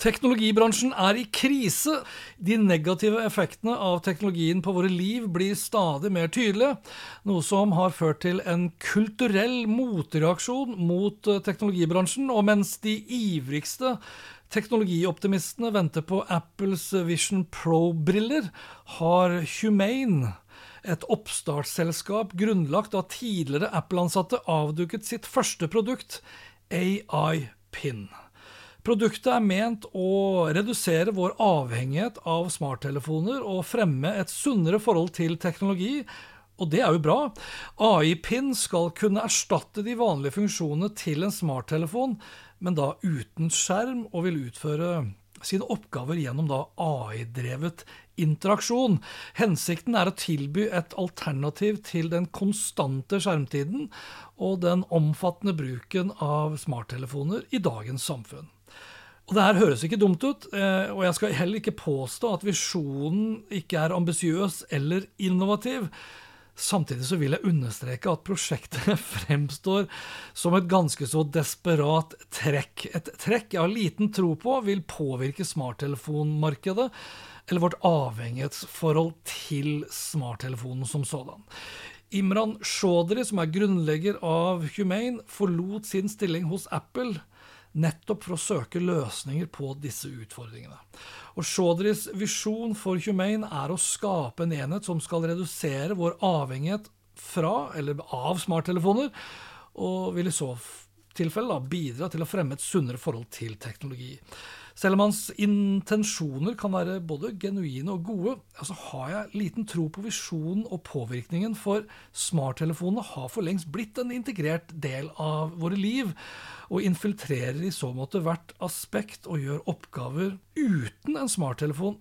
Teknologibransjen 0.00 0.94
er 0.96 1.18
i 1.20 1.26
krise. 1.28 1.98
De 2.40 2.56
negative 2.56 3.20
effektene 3.26 3.74
av 3.76 3.98
teknologien 4.06 4.62
på 4.64 4.72
våre 4.72 4.88
liv 4.88 5.26
blir 5.28 5.58
stadig 5.58 6.08
mer 6.14 6.30
tydelige, 6.32 6.78
noe 7.28 7.44
som 7.44 7.74
har 7.76 7.92
ført 7.92 8.22
til 8.24 8.40
en 8.48 8.70
kulturell 8.80 9.66
motreaksjon 9.68 10.72
mot 10.80 11.28
eh, 11.28 11.42
teknologibransjen. 11.44 12.30
Og 12.32 12.46
mens 12.48 12.78
de 12.80 12.96
ivrigste 13.04 13.98
teknologioptimistene 14.50 15.72
venter 15.74 16.06
på 16.08 16.22
Apples 16.32 16.88
Vision 17.06 17.44
Pro-briller, 17.52 18.48
har 18.96 19.36
Humane 19.58 20.32
et 20.80 21.04
oppstartsselskap 21.12 22.32
grunnlagt 22.40 22.96
av 22.96 23.10
tidligere 23.12 23.68
Apple-ansatte 23.76 24.40
avduket 24.48 25.04
sitt 25.04 25.28
første 25.28 25.68
produkt, 25.68 26.22
AI 26.72 27.50
Pin. 27.70 28.08
Produktet 28.90 29.28
er 29.30 29.44
ment 29.46 29.84
å 29.94 30.48
redusere 30.50 31.12
vår 31.14 31.36
avhengighet 31.38 32.16
av 32.26 32.48
smarttelefoner 32.50 33.44
og 33.46 33.60
fremme 33.68 34.10
et 34.18 34.32
sunnere 34.34 34.80
forhold 34.82 35.12
til 35.14 35.36
teknologi, 35.38 36.00
og 36.58 36.72
det 36.72 36.80
er 36.82 36.96
jo 36.96 37.02
bra. 37.04 37.18
AI-pin 37.86 38.50
skal 38.58 38.90
kunne 38.98 39.22
erstatte 39.22 39.86
de 39.86 39.94
vanlige 39.94 40.40
funksjonene 40.40 40.90
til 40.98 41.22
en 41.22 41.36
smarttelefon, 41.36 42.18
men 42.58 42.80
da 42.80 42.96
uten 43.06 43.54
skjerm, 43.54 44.08
og 44.10 44.26
vil 44.26 44.42
utføre 44.48 44.90
sine 45.38 45.70
oppgaver 45.70 46.18
gjennom 46.18 46.50
AI-drevet 46.50 47.86
interaksjon. 48.18 48.98
Hensikten 49.38 49.94
er 50.02 50.10
å 50.10 50.18
tilby 50.18 50.66
et 50.66 50.98
alternativ 50.98 51.84
til 51.86 52.10
den 52.10 52.26
konstante 52.34 53.22
skjermtiden 53.22 53.86
og 54.42 54.64
den 54.66 54.82
omfattende 54.90 55.54
bruken 55.54 56.10
av 56.18 56.58
smarttelefoner 56.58 57.46
i 57.54 57.62
dagens 57.62 58.10
samfunn. 58.10 58.50
Og 59.30 59.36
Det 59.36 59.44
her 59.46 59.60
høres 59.60 59.84
ikke 59.86 60.00
dumt 60.00 60.24
ut, 60.26 60.48
eh, 60.50 60.88
og 60.90 61.04
jeg 61.06 61.14
skal 61.14 61.36
heller 61.38 61.60
ikke 61.60 61.76
påstå 61.78 62.32
at 62.34 62.42
visjonen 62.42 63.44
ikke 63.54 63.78
er 63.78 63.94
ambisiøs 63.94 64.64
eller 64.74 65.06
innovativ. 65.22 65.86
Samtidig 66.58 67.06
så 67.06 67.16
vil 67.20 67.36
jeg 67.36 67.46
understreke 67.46 68.10
at 68.10 68.24
prosjektet 68.26 68.98
fremstår 69.14 69.86
som 70.34 70.56
et 70.58 70.66
ganske 70.66 71.06
så 71.06 71.22
desperat 71.22 72.18
trekk. 72.34 72.88
Et 72.90 73.12
trekk 73.22 73.54
jeg 73.54 73.62
har 73.62 73.70
liten 73.70 74.10
tro 74.10 74.34
på 74.34 74.58
vil 74.66 74.82
påvirke 74.82 75.46
smarttelefonmarkedet, 75.46 76.90
eller 77.46 77.64
vårt 77.68 77.78
avhengighetsforhold 77.86 79.14
til 79.30 79.84
smarttelefonen 79.94 80.90
som 80.90 81.06
sådan. 81.06 81.46
Imran 82.10 82.58
Chaudhry, 82.66 83.22
som 83.22 83.38
er 83.38 83.54
grunnlegger 83.54 84.18
av 84.26 84.66
Humane, 84.74 85.22
forlot 85.30 85.86
sin 85.86 86.10
stilling 86.10 86.50
hos 86.50 86.66
Apple 86.74 87.20
nettopp 87.72 88.24
for 88.26 88.34
å 88.34 88.40
søke 88.40 88.82
løsninger 88.82 89.46
på 89.54 89.72
disse 89.82 90.10
utfordringene. 90.10 90.78
Og 91.38 91.46
Chaudhrys 91.46 92.08
visjon 92.18 92.74
for 92.78 92.98
Humane 93.02 93.46
er 93.46 93.70
å 93.70 93.78
skape 93.80 94.46
en 94.46 94.54
enhet 94.56 94.88
som 94.88 95.02
skal 95.02 95.28
redusere 95.30 95.96
vår 95.98 96.18
avhengighet 96.26 96.90
fra, 97.20 97.70
eller 97.76 98.00
av, 98.16 98.40
smarttelefoner, 98.42 99.10
og 99.80 100.14
vil 100.16 100.30
i 100.30 100.34
så 100.34 100.54
tilfelle 101.16 101.52
da, 101.52 101.60
bidra 101.60 102.08
til 102.10 102.24
å 102.24 102.28
fremme 102.28 102.56
et 102.56 102.64
sunnere 102.64 103.00
forhold 103.00 103.28
til 103.34 103.56
teknologi. 103.60 104.16
Selv 104.80 104.96
om 104.96 105.02
hans 105.04 105.26
intensjoner 105.36 106.54
kan 106.56 106.72
være 106.72 107.02
både 107.04 107.34
genuine 107.40 107.92
og 107.92 108.04
gode, 108.06 108.34
så 108.64 108.72
har 108.86 109.10
jeg 109.12 109.40
liten 109.42 109.66
tro 109.68 109.90
på 109.92 110.00
visjonen 110.06 110.62
og 110.72 110.80
påvirkningen, 110.88 111.52
for 111.52 111.84
smarttelefonene 112.16 113.04
har 113.04 113.26
for 113.28 113.44
lengst 113.44 113.68
blitt 113.74 114.00
en 114.00 114.14
integrert 114.14 114.72
del 114.72 115.10
av 115.20 115.52
våre 115.60 115.76
liv, 115.76 116.14
og 116.72 116.86
infiltrerer 116.86 117.60
i 117.66 117.74
så 117.74 117.90
måte 117.92 118.22
hvert 118.24 118.54
aspekt 118.64 119.28
og 119.28 119.42
gjør 119.44 119.66
oppgaver 119.68 120.38
uten 120.56 121.18
en 121.18 121.28
smarttelefon 121.28 121.98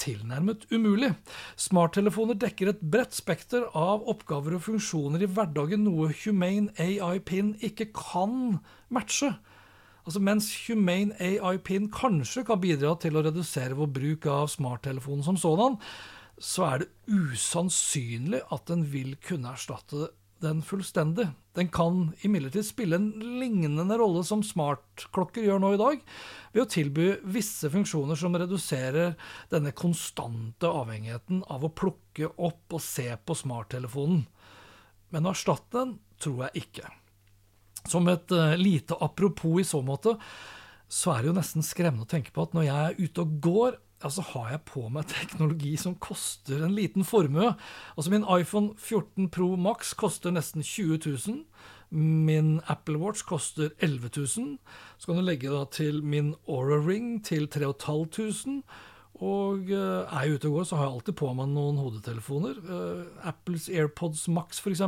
tilnærmet 0.00 0.64
umulig. 0.70 1.10
Smarttelefoner 1.60 2.38
dekker 2.40 2.70
et 2.70 2.80
bredt 2.80 3.16
spekter 3.18 3.66
av 3.76 4.06
oppgaver 4.08 4.56
og 4.56 4.64
funksjoner 4.70 5.26
i 5.26 5.28
hverdagen, 5.28 5.84
noe 5.84 6.14
Humane 6.22 6.72
AI 6.80 7.18
Pin 7.20 7.52
ikke 7.60 7.90
kan 7.92 8.62
matche. 8.88 9.34
Altså 10.06 10.20
Mens 10.22 10.48
Humane 10.68 11.16
AI 11.18 11.56
Pin 11.66 11.88
kanskje 11.90 12.44
kan 12.46 12.60
bidra 12.62 12.92
til 13.02 13.18
å 13.18 13.24
redusere 13.26 13.74
vår 13.74 13.88
bruk 13.90 14.28
av 14.30 14.46
smarttelefonen 14.52 15.26
som 15.26 15.38
sådan, 15.40 15.80
så 16.38 16.66
er 16.68 16.84
det 16.84 16.92
usannsynlig 17.10 18.44
at 18.54 18.68
den 18.70 18.84
vil 18.92 19.16
kunne 19.24 19.50
erstatte 19.56 20.12
den 20.44 20.60
fullstendig. 20.62 21.26
Den 21.56 21.70
kan 21.72 22.12
imidlertid 22.26 22.68
spille 22.68 22.98
en 23.00 23.08
lignende 23.40 23.96
rolle 23.98 24.22
som 24.28 24.44
smartklokker 24.44 25.46
gjør 25.46 25.62
nå 25.62 25.72
i 25.74 25.80
dag, 25.80 26.04
ved 26.52 26.62
å 26.62 26.68
tilby 26.70 27.08
visse 27.34 27.70
funksjoner 27.72 28.20
som 28.20 28.36
reduserer 28.36 29.16
denne 29.50 29.72
konstante 29.74 30.70
avhengigheten 30.70 31.42
av 31.50 31.66
å 31.66 31.72
plukke 31.72 32.30
opp 32.36 32.76
og 32.76 32.84
se 32.84 33.08
på 33.16 33.38
smarttelefonen. 33.42 34.22
Men 35.10 35.26
å 35.26 35.34
erstatte 35.34 35.80
den 35.80 35.98
tror 36.20 36.46
jeg 36.46 36.66
ikke. 36.66 36.92
Som 37.90 38.08
et 38.12 38.32
uh, 38.34 38.54
lite 38.58 38.96
apropos 39.00 39.60
i 39.62 39.66
så 39.66 39.82
måte, 39.84 40.16
så 40.88 41.12
er 41.12 41.22
det 41.22 41.32
jo 41.32 41.38
nesten 41.38 41.66
skremmende 41.66 42.06
å 42.06 42.10
tenke 42.10 42.32
på 42.34 42.46
at 42.46 42.54
når 42.54 42.68
jeg 42.68 42.90
er 42.90 43.00
ute 43.02 43.24
og 43.24 43.36
går, 43.42 43.78
ja, 44.02 44.10
så 44.12 44.22
har 44.32 44.50
jeg 44.52 44.66
på 44.68 44.84
meg 44.92 45.08
teknologi 45.14 45.74
som 45.80 45.96
koster 46.02 46.64
en 46.66 46.76
liten 46.76 47.06
formue. 47.06 47.54
Altså 47.96 48.12
Min 48.12 48.26
iPhone 48.28 48.74
14 48.76 49.30
Pro 49.34 49.54
Max 49.56 49.94
koster 49.98 50.34
nesten 50.34 50.62
20 50.62 51.00
000. 51.06 51.40
Min 51.90 52.60
Apple 52.66 52.98
Watch 52.98 53.22
koster 53.26 53.70
11 53.78 54.10
000. 54.16 54.58
Så 54.98 55.06
kan 55.06 55.18
du 55.18 55.24
legge 55.24 55.52
da 55.52 55.64
til 55.70 56.02
min 56.02 56.34
Aura 56.48 56.80
Ring 56.82 57.24
til 57.24 57.48
3500. 57.48 58.62
Og 59.16 59.70
uh, 59.72 60.04
er 60.12 60.26
jeg 60.26 60.36
ute 60.36 60.48
og 60.50 60.58
går, 60.58 60.64
så 60.68 60.76
har 60.76 60.88
jeg 60.88 60.96
alltid 60.98 61.16
på 61.16 61.32
meg 61.38 61.48
noen 61.48 61.78
hodetelefoner. 61.80 62.58
Uh, 62.68 63.28
Apples 63.30 63.70
AirPods 63.72 64.26
Max, 64.28 64.60
f.eks 64.60 64.82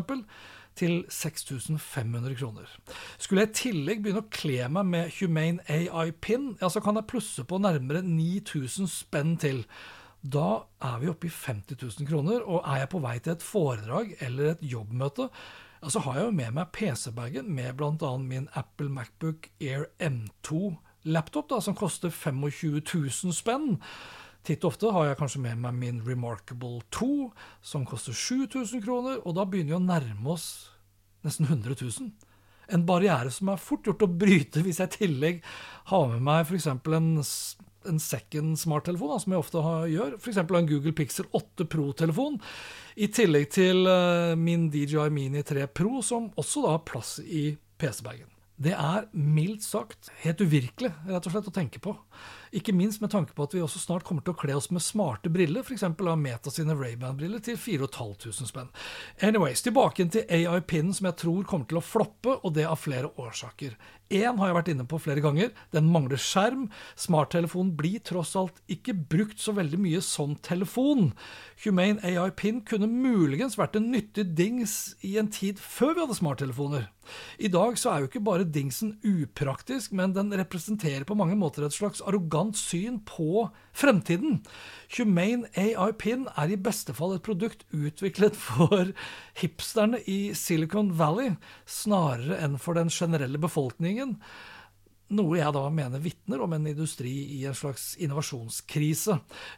til 0.78 1.00
6500 1.10 2.36
kroner. 2.38 2.72
Skulle 3.18 3.44
jeg 3.44 3.50
i 3.50 3.58
tillegg 3.62 4.02
begynne 4.02 4.24
å 4.24 4.32
kle 4.32 4.68
meg 4.72 4.90
med 4.92 5.14
Humane 5.18 5.64
AI 5.68 6.10
Pin, 6.14 6.52
ja, 6.60 6.70
så 6.70 6.82
kan 6.84 6.98
jeg 6.98 7.08
plusse 7.10 7.44
på 7.48 7.60
nærmere 7.62 8.04
9000 8.06 8.90
spenn 8.90 9.36
til. 9.42 9.64
Da 10.22 10.64
er 10.82 10.98
vi 11.02 11.10
oppe 11.10 11.28
i 11.28 11.34
50 11.34 11.78
000 11.78 12.08
kroner, 12.10 12.42
og 12.42 12.62
er 12.66 12.84
jeg 12.84 12.92
på 12.94 13.02
vei 13.04 13.16
til 13.22 13.36
et 13.36 13.44
foredrag 13.44 14.14
eller 14.24 14.52
et 14.52 14.62
jobbmøte, 14.66 15.28
ja, 15.78 15.90
så 15.94 16.02
har 16.02 16.18
jeg 16.18 16.26
jo 16.26 16.34
med 16.34 16.54
meg 16.56 16.72
PC-bagen 16.74 17.50
med 17.54 17.76
bl.a. 17.78 18.14
min 18.18 18.48
Apple 18.58 18.90
Macbook 18.90 19.46
Air 19.62 19.86
M2-laptop, 20.02 21.54
som 21.62 21.76
koster 21.78 22.10
25 22.10 22.80
000 22.82 23.36
spenn. 23.36 23.78
Titt 24.46 24.64
og 24.64 24.72
ofte 24.72 24.90
har 24.94 25.10
jeg 25.10 25.18
kanskje 25.20 25.42
med 25.44 25.62
meg 25.62 25.78
min 25.78 26.02
Remarkable 26.06 26.80
2, 26.94 27.30
som 27.62 27.86
koster 27.86 28.16
7000 28.16 28.82
kroner, 28.82 29.20
og 29.22 29.36
da 29.38 29.46
begynner 29.46 29.76
vi 29.76 29.78
å 29.78 29.86
nærme 29.86 30.34
oss 30.34 30.48
nesten 31.26 31.48
100 31.48 31.76
000. 31.80 32.10
En 32.68 32.84
barriere 32.88 33.32
som 33.32 33.48
er 33.52 33.60
fort 33.62 33.86
gjort 33.88 34.04
å 34.04 34.10
bryte 34.10 34.62
hvis 34.64 34.80
jeg 34.82 34.90
i 34.90 34.96
tillegg 35.04 35.38
har 35.90 36.10
med 36.12 36.24
meg 36.24 36.44
f.eks. 36.44 36.68
en, 36.68 37.10
en 37.88 38.00
second 38.02 38.58
smarttelefon, 38.60 39.14
som 39.22 39.34
jeg 39.34 39.44
ofte 39.44 39.64
har, 39.64 39.86
gjør, 39.88 40.18
f.eks. 40.20 40.42
en 40.44 40.68
Google 40.68 40.94
Pixel 40.96 41.28
8 41.32 41.68
Pro-telefon, 41.72 42.36
i 43.00 43.08
tillegg 43.14 43.48
til 43.56 43.88
uh, 43.88 44.36
min 44.36 44.68
DJI 44.74 45.08
Mini 45.14 45.44
3 45.46 45.68
Pro, 45.72 46.02
som 46.04 46.28
også 46.36 46.66
da 46.66 46.74
har 46.76 46.84
plass 46.88 47.16
i 47.24 47.50
PC-bagen. 47.80 48.28
Det 48.58 48.72
er 48.74 49.04
mildt 49.14 49.62
sagt 49.62 50.08
helt 50.24 50.40
uvirkelig 50.42 50.90
rett 51.06 51.26
og 51.28 51.30
slett 51.30 51.46
å 51.46 51.54
tenke 51.54 51.78
på. 51.82 51.92
Ikke 52.58 52.74
minst 52.74 52.98
med 52.98 53.12
tanke 53.12 53.34
på 53.36 53.44
at 53.46 53.52
vi 53.54 53.62
også 53.62 53.78
snart 53.78 54.06
kommer 54.08 54.24
til 54.26 54.34
å 54.34 54.40
kle 54.40 54.56
oss 54.58 54.66
med 54.74 54.82
smarte 54.82 55.30
briller, 55.30 55.62
f.eks. 55.62 55.84
av 55.86 56.18
Meta 56.18 56.50
sine 56.50 56.74
Ray-Ban-briller 56.74 57.44
til 57.44 57.58
4500 57.60 58.50
spenn. 58.50 58.72
Anyways, 59.22 59.62
tilbake 59.62 60.08
til 60.10 60.26
AI-pinnen 60.26 60.96
som 60.96 61.06
jeg 61.06 61.20
tror 61.22 61.46
kommer 61.46 61.70
til 61.70 61.78
å 61.78 61.84
floppe, 61.84 62.34
og 62.42 62.56
det 62.58 62.66
av 62.66 62.80
flere 62.82 63.12
årsaker. 63.14 63.78
Én 64.08 64.38
har 64.40 64.48
jeg 64.48 64.56
vært 64.56 64.70
inne 64.72 64.86
på 64.88 65.00
flere 65.04 65.20
ganger. 65.24 65.50
Den 65.74 65.90
mangler 65.92 66.20
skjerm. 66.20 66.68
Smarttelefonen 66.96 67.74
blir 67.76 68.00
tross 68.00 68.34
alt 68.40 68.62
ikke 68.72 68.96
brukt 68.96 69.40
så 69.42 69.52
veldig 69.56 69.80
mye 69.84 70.00
som 70.04 70.32
telefon. 70.44 71.10
Humane 71.64 72.00
AI 72.06 72.30
Pin 72.32 72.62
kunne 72.64 72.88
muligens 72.88 73.58
vært 73.60 73.76
en 73.76 73.90
nyttig 73.92 74.30
dings 74.38 74.94
i 75.04 75.18
en 75.20 75.28
tid 75.28 75.60
før 75.60 75.92
vi 75.94 76.06
hadde 76.06 76.20
smarttelefoner. 76.22 76.88
I 77.40 77.48
dag 77.52 77.78
så 77.80 77.90
er 77.90 78.02
jo 78.02 78.08
ikke 78.10 78.24
bare 78.24 78.44
dingsen 78.44 78.94
upraktisk, 79.06 79.94
men 79.96 80.12
den 80.16 80.32
representerer 80.36 81.06
på 81.08 81.16
mange 81.18 81.38
måter 81.40 81.64
et 81.64 81.74
slags 81.74 82.02
arrogant 82.04 82.58
syn 82.58 83.00
på 83.08 83.46
fremtiden. 83.76 84.42
Humane 84.96 85.48
AI 85.56 85.92
Pin 85.98 86.26
er 86.36 86.52
i 86.52 86.60
beste 86.60 86.94
fall 86.96 87.16
et 87.16 87.24
produkt 87.24 87.64
utviklet 87.72 88.36
for 88.38 88.92
hipsterne 89.40 90.02
i 90.04 90.34
Silicon 90.36 90.92
Valley, 90.98 91.34
snarere 91.64 92.40
enn 92.44 92.58
for 92.60 92.78
den 92.78 92.92
generelle 92.92 93.40
befolkningen. 93.40 93.97
Noe 95.08 95.38
jeg 95.38 95.52
da 95.56 95.62
mener 95.72 96.02
vitner 96.04 96.42
om 96.44 96.52
en 96.52 96.66
industri 96.68 97.14
i 97.38 97.38
en 97.48 97.54
slags 97.56 97.94
innovasjonskrise. 97.96 99.14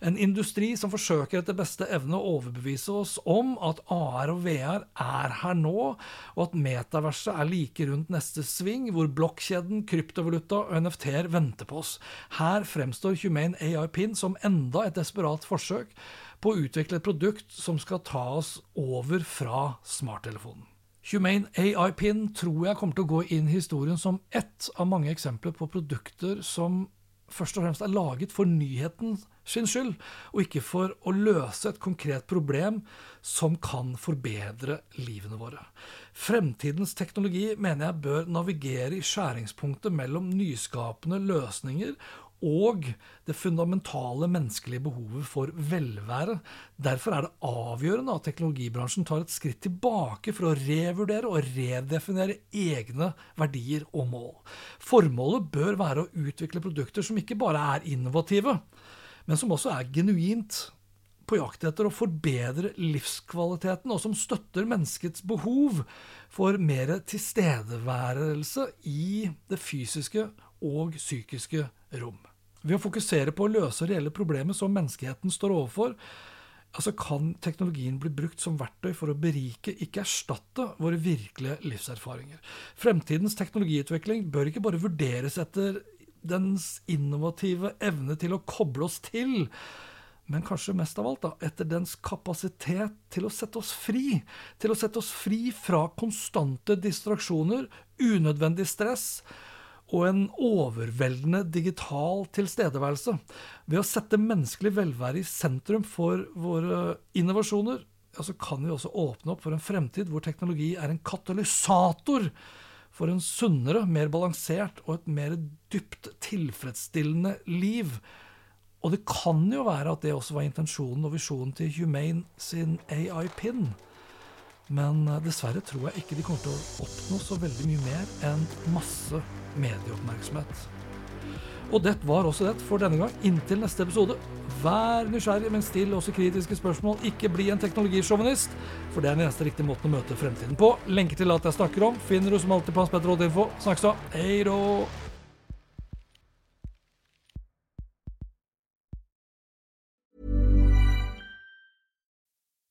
En 0.07 0.15
industri 0.15 0.69
som 0.79 0.93
forsøker 0.93 1.41
etter 1.41 1.57
beste 1.59 1.89
evne 1.91 2.21
å 2.21 2.37
overbevise 2.37 2.95
oss 2.95 3.17
om 3.27 3.57
at 3.67 3.83
AR 3.91 4.31
og 4.31 4.45
VR 4.45 4.87
er 4.95 5.35
her 5.41 5.59
nå, 5.59 5.89
og 6.37 6.45
at 6.45 6.55
metaverset 6.55 7.35
er 7.35 7.51
like 7.51 7.89
rundt 7.91 8.15
neste 8.15 8.47
sving, 8.47 8.93
hvor 8.95 9.11
blokkjeden, 9.11 9.83
kryptovaluta 9.91 10.63
og 10.69 10.87
NFT-er 10.87 11.33
venter 11.35 11.67
på 11.67 11.83
oss. 11.83 11.97
Her 12.39 12.63
fremstår 12.63 13.19
Humane 13.25 13.59
AI 13.59 13.89
Pin 13.91 14.15
som 14.15 14.39
enda 14.47 14.87
et 14.87 15.03
desperat 15.03 15.51
forsøk 15.51 15.91
på 16.39 16.55
å 16.55 16.63
utvikle 16.63 17.03
et 17.03 17.11
produkt 17.11 17.51
som 17.51 17.83
skal 17.83 18.07
ta 18.07 18.29
oss 18.39 18.61
over 18.79 19.27
fra 19.27 19.81
smarttelefonen. 19.83 20.71
Humane 21.09 21.49
AI 21.57 21.91
Pin 21.97 22.27
tror 22.37 22.67
jeg 22.67 22.77
kommer 22.77 22.97
til 22.97 23.07
å 23.07 23.13
gå 23.15 23.21
inn 23.33 23.49
i 23.49 23.57
historien 23.57 23.99
som 23.99 24.21
ett 24.31 24.69
av 24.77 24.89
mange 24.91 25.11
eksempler 25.13 25.55
på 25.57 25.71
produkter 25.73 26.43
som 26.45 26.85
først 27.31 27.59
og 27.59 27.65
fremst 27.65 27.85
er 27.85 27.93
laget 27.93 28.33
for 28.35 28.49
nyheten 28.49 29.17
sin 29.47 29.67
skyld, 29.71 29.95
og 30.35 30.45
ikke 30.45 30.63
for 30.65 30.95
å 31.07 31.15
løse 31.15 31.71
et 31.71 31.81
konkret 31.83 32.27
problem 32.31 32.83
som 33.23 33.57
kan 33.63 33.95
forbedre 33.99 34.81
livene 34.99 35.39
våre. 35.41 35.63
Fremtidens 36.13 36.95
teknologi 36.99 37.53
mener 37.57 37.89
jeg 37.89 38.03
bør 38.07 38.31
navigere 38.31 38.99
i 38.99 39.05
skjæringspunktet 39.07 39.95
mellom 39.95 40.31
nyskapende 40.35 41.21
løsninger 41.23 41.95
og 42.47 42.87
det 43.29 43.37
fundamentale 43.37 44.29
menneskelige 44.31 44.85
behovet 44.87 45.27
for 45.29 45.53
velvære. 45.55 46.39
Derfor 46.81 47.17
er 47.17 47.27
det 47.27 47.33
avgjørende 47.47 48.17
at 48.17 48.27
teknologibransjen 48.29 49.07
tar 49.09 49.25
et 49.25 49.35
skritt 49.35 49.61
tilbake 49.67 50.35
for 50.37 50.51
å 50.51 50.57
revurdere 50.57 51.29
og 51.29 51.45
redefinere 51.53 52.41
egne 52.51 53.13
verdier 53.41 53.87
og 53.93 54.11
mål. 54.15 54.35
Formålet 54.81 55.49
bør 55.53 55.81
være 55.81 56.05
å 56.05 56.27
utvikle 56.27 56.65
produkter 56.65 57.07
som 57.07 57.21
ikke 57.21 57.39
bare 57.41 57.63
er 57.77 57.89
innovative, 57.93 58.61
men 59.29 59.41
som 59.41 59.53
også 59.53 59.75
er 59.77 59.91
genuint 59.93 60.71
på 61.31 61.39
jakt 61.39 61.65
etter 61.69 61.87
å 61.87 61.95
forbedre 61.95 62.73
livskvaliteten, 62.81 63.93
og 63.95 64.01
som 64.03 64.17
støtter 64.19 64.67
menneskets 64.67 65.23
behov 65.23 65.85
for 66.33 66.59
mer 66.59 66.97
tilstedeværelse 67.07 68.67
i 68.91 69.29
det 69.51 69.61
fysiske 69.63 70.27
og 70.67 70.99
psykiske 70.99 71.69
rom. 72.03 72.19
Ved 72.61 72.77
å 72.77 72.83
fokusere 72.83 73.33
på 73.33 73.47
å 73.47 73.53
løse 73.53 73.89
reelle 73.89 74.13
problemer 74.13 74.57
som 74.57 74.73
menneskeheten 74.75 75.33
står 75.33 75.55
overfor, 75.57 75.95
altså 76.77 76.93
kan 76.95 77.33
teknologien 77.43 77.97
bli 78.01 78.13
brukt 78.15 78.43
som 78.43 78.59
verktøy 78.61 78.93
for 78.97 79.11
å 79.11 79.19
berike, 79.19 79.75
ikke 79.83 80.05
erstatte, 80.05 80.69
våre 80.79 81.01
virkelige 81.01 81.59
livserfaringer. 81.67 82.43
Fremtidens 82.79 83.39
teknologiutvikling 83.39 84.29
bør 84.31 84.51
ikke 84.51 84.63
bare 84.65 84.83
vurderes 84.83 85.41
etter 85.41 85.81
dens 86.21 86.83
innovative 86.91 87.75
evne 87.81 88.17
til 88.21 88.37
å 88.37 88.43
koble 88.45 88.85
oss 88.87 89.01
til, 89.09 89.49
men 90.31 90.45
kanskje 90.47 90.77
mest 90.79 90.99
av 91.01 91.09
alt 91.11 91.25
da, 91.25 91.31
etter 91.43 91.67
dens 91.67 91.97
kapasitet 92.07 92.95
til 93.11 93.25
å 93.27 93.33
sette 93.35 93.59
oss 93.59 93.73
fri. 93.75 94.21
Til 94.63 94.71
å 94.71 94.77
sette 94.79 95.01
oss 95.01 95.09
fri 95.11 95.49
fra 95.57 95.89
konstante 95.99 96.77
distraksjoner, 96.79 97.65
unødvendig 97.99 98.69
stress 98.71 99.25
og 99.91 100.07
en 100.07 100.23
overveldende 100.39 101.43
digital 101.51 102.25
tilstedeværelse. 102.37 103.17
Ved 103.67 103.81
å 103.81 103.87
sette 103.87 104.21
menneskelig 104.21 104.73
velvære 104.77 105.23
i 105.23 105.27
sentrum 105.27 105.85
for 105.87 106.23
våre 106.39 107.01
innovasjoner, 107.19 107.83
altså 108.17 108.35
kan 108.39 108.65
vi 108.65 108.73
også 108.75 108.93
åpne 109.03 109.35
opp 109.35 109.45
for 109.45 109.55
en 109.55 109.63
fremtid 109.63 110.11
hvor 110.11 110.23
teknologi 110.25 110.73
er 110.79 110.91
en 110.91 111.03
katalysator 111.07 112.31
for 112.95 113.11
en 113.11 113.23
sunnere, 113.23 113.85
mer 113.87 114.11
balansert 114.13 114.83
og 114.87 114.97
et 114.97 115.13
mer 115.21 115.37
dypt 115.73 116.11
tilfredsstillende 116.23 117.37
liv. 117.51 117.95
Og 118.81 118.95
det 118.95 119.05
kan 119.09 119.45
jo 119.53 119.67
være 119.69 119.95
at 119.95 120.03
det 120.07 120.15
også 120.15 120.39
var 120.39 120.47
intensjonen 120.47 121.07
og 121.07 121.15
visjonen 121.15 121.55
til 121.57 121.71
Humane 121.77 122.25
sin 122.41 122.79
AI-pin. 122.91 123.69
Men 124.71 125.07
eh, 125.09 125.23
dessverre 125.25 125.63
tror 125.67 125.89
jeg 125.89 126.05
ikke 126.05 126.19
de 126.19 126.27
kommer 126.27 126.45
til 126.45 126.55
å 126.55 126.85
oppnå 126.87 127.19
så 127.23 127.39
veldig 127.43 127.71
mye 127.71 127.87
mer 127.89 128.13
enn 128.31 128.45
masse 128.75 129.23
medieoppmerksomhet. 129.59 130.69
Og 131.71 131.83
det 131.85 131.95
var 132.07 132.27
også 132.27 132.49
det 132.49 132.67
for 132.67 132.83
denne 132.83 132.99
gang. 132.99 133.13
Inntil 133.27 133.61
neste 133.63 133.85
episode, 133.87 134.17
vær 134.63 135.07
nysgjerrig, 135.11 135.53
men 135.55 135.63
still 135.63 135.95
også 135.99 136.15
kritiske 136.17 136.59
spørsmål. 136.59 136.99
Ikke 137.07 137.31
bli 137.31 137.47
en 137.55 137.63
teknologisjåvinist, 137.63 138.57
for 138.91 139.03
det 139.03 139.13
er 139.13 139.21
den 139.21 139.29
eneste 139.29 139.47
riktige 139.47 139.69
måten 139.69 139.91
å 139.91 139.99
møte 139.99 140.19
fremtiden 140.19 140.59
på. 140.59 140.73
Lenker 140.91 141.21
til 141.21 141.31
alt 141.31 141.47
jeg 141.47 141.59
snakker 141.61 141.91
om 141.93 142.03
finner 142.11 142.35
du 142.35 142.41
som 142.43 142.59
alltid 142.59 142.75
på 142.75 142.83
Hans 142.83 142.91
Petter 142.95 143.15
Odd-info. 143.15 143.47
Snakkes 143.63 143.87
da. 143.87 143.95
Hei 144.17 144.43
då! 144.47 144.59